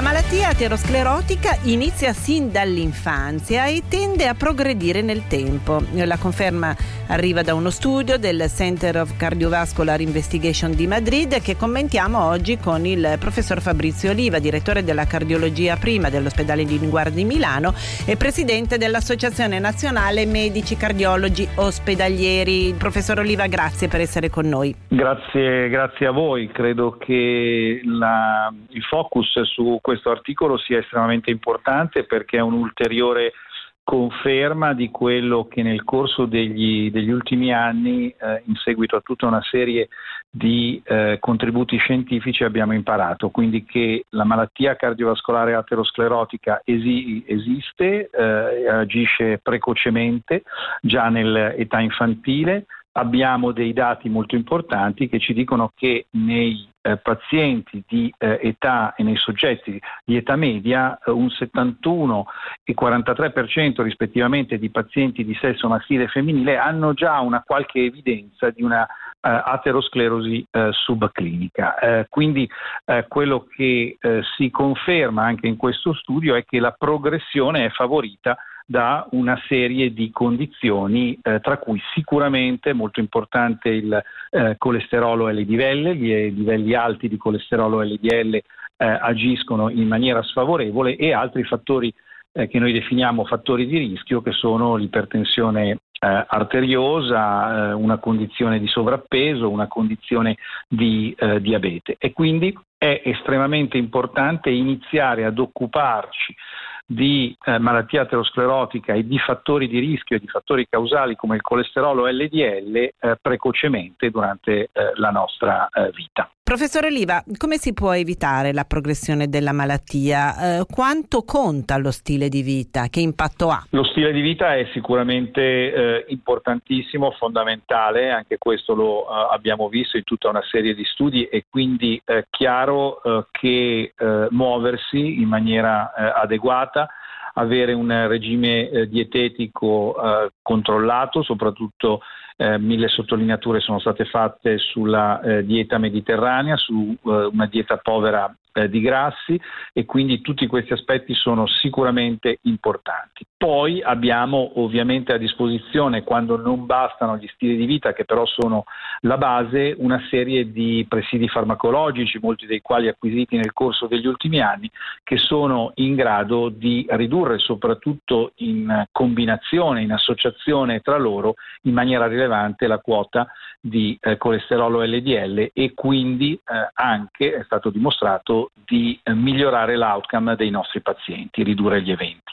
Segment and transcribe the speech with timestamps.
[0.00, 5.82] La malattia aterosclerotica inizia sin dall'infanzia e tende a progredire nel tempo.
[5.92, 6.74] La conferma
[7.08, 12.86] arriva da uno studio del Center of Cardiovascular Investigation di Madrid che commentiamo oggi con
[12.86, 17.74] il professor Fabrizio Oliva, direttore della cardiologia prima dell'ospedale di Linguardi di Milano
[18.06, 22.74] e presidente dell'Associazione Nazionale Medici Cardiologi Ospedalieri.
[22.78, 24.74] Professor Oliva, grazie per essere con noi.
[24.88, 26.48] Grazie, grazie a voi.
[26.50, 33.32] Credo che la, il focus su questo articolo sia estremamente importante perché è un'ulteriore
[33.82, 39.26] conferma di quello che nel corso degli, degli ultimi anni, eh, in seguito a tutta
[39.26, 39.88] una serie
[40.30, 48.68] di eh, contributi scientifici, abbiamo imparato, quindi che la malattia cardiovascolare aterosclerotica esi- esiste, eh,
[48.68, 50.44] agisce precocemente
[50.82, 57.82] già nell'età infantile, abbiamo dei dati molto importanti che ci dicono che nei eh, pazienti
[57.86, 62.26] di eh, età e nei soggetti di età media eh, un 71
[62.64, 68.50] e 43% rispettivamente di pazienti di sesso maschile e femminile hanno già una qualche evidenza
[68.50, 68.86] di una
[69.20, 71.74] aterosclerosi uh, subclinica.
[71.80, 72.48] Uh, quindi
[73.08, 73.98] quello che
[74.36, 78.36] si conferma anche in questo studio è che la progressione è favorita
[78.70, 85.90] da una serie di condizioni, eh, tra cui sicuramente molto importante il eh, colesterolo LDL,
[85.90, 88.44] gli livelli alti di colesterolo LDL eh,
[88.76, 91.92] agiscono in maniera sfavorevole e altri fattori
[92.30, 98.58] eh, che noi definiamo fattori di rischio che sono l'ipertensione eh, arteriosa, eh, una condizione
[98.58, 106.34] di sovrappeso, una condizione di diabete e quindi è estremamente importante iniziare ad occuparci
[106.90, 111.40] di eh, malattia aterosclerotica e di fattori di rischio e di fattori causali come il
[111.40, 116.28] colesterolo LDL eh, precocemente durante eh, la nostra eh, vita.
[116.50, 120.58] Professore Oliva, come si può evitare la progressione della malattia?
[120.58, 122.88] Eh, quanto conta lo stile di vita?
[122.88, 123.64] Che impatto ha?
[123.70, 129.96] Lo stile di vita è sicuramente eh, importantissimo, fondamentale, anche questo lo eh, abbiamo visto
[129.96, 135.28] in tutta una serie di studi e quindi è chiaro eh, che eh, muoversi in
[135.28, 136.88] maniera eh, adeguata
[137.40, 139.96] avere un regime dietetico
[140.42, 142.00] controllato, soprattutto
[142.40, 148.34] eh, mille sottolineature sono state fatte sulla eh, dieta mediterranea, su eh, una dieta povera
[148.60, 149.40] eh, di grassi
[149.72, 153.24] e quindi tutti questi aspetti sono sicuramente importanti.
[153.36, 158.64] Poi abbiamo ovviamente a disposizione, quando non bastano gli stili di vita, che però sono
[159.00, 164.40] la base, una serie di presidi farmacologici, molti dei quali acquisiti nel corso degli ultimi
[164.40, 164.70] anni,
[165.02, 172.06] che sono in grado di ridurre soprattutto in combinazione, in associazione tra loro, in maniera
[172.06, 173.26] rilevante la quota
[173.60, 180.36] di eh, colesterolo LDL e quindi eh, anche è stato dimostrato di eh, migliorare l'outcome
[180.36, 182.32] dei nostri pazienti, ridurre gli eventi.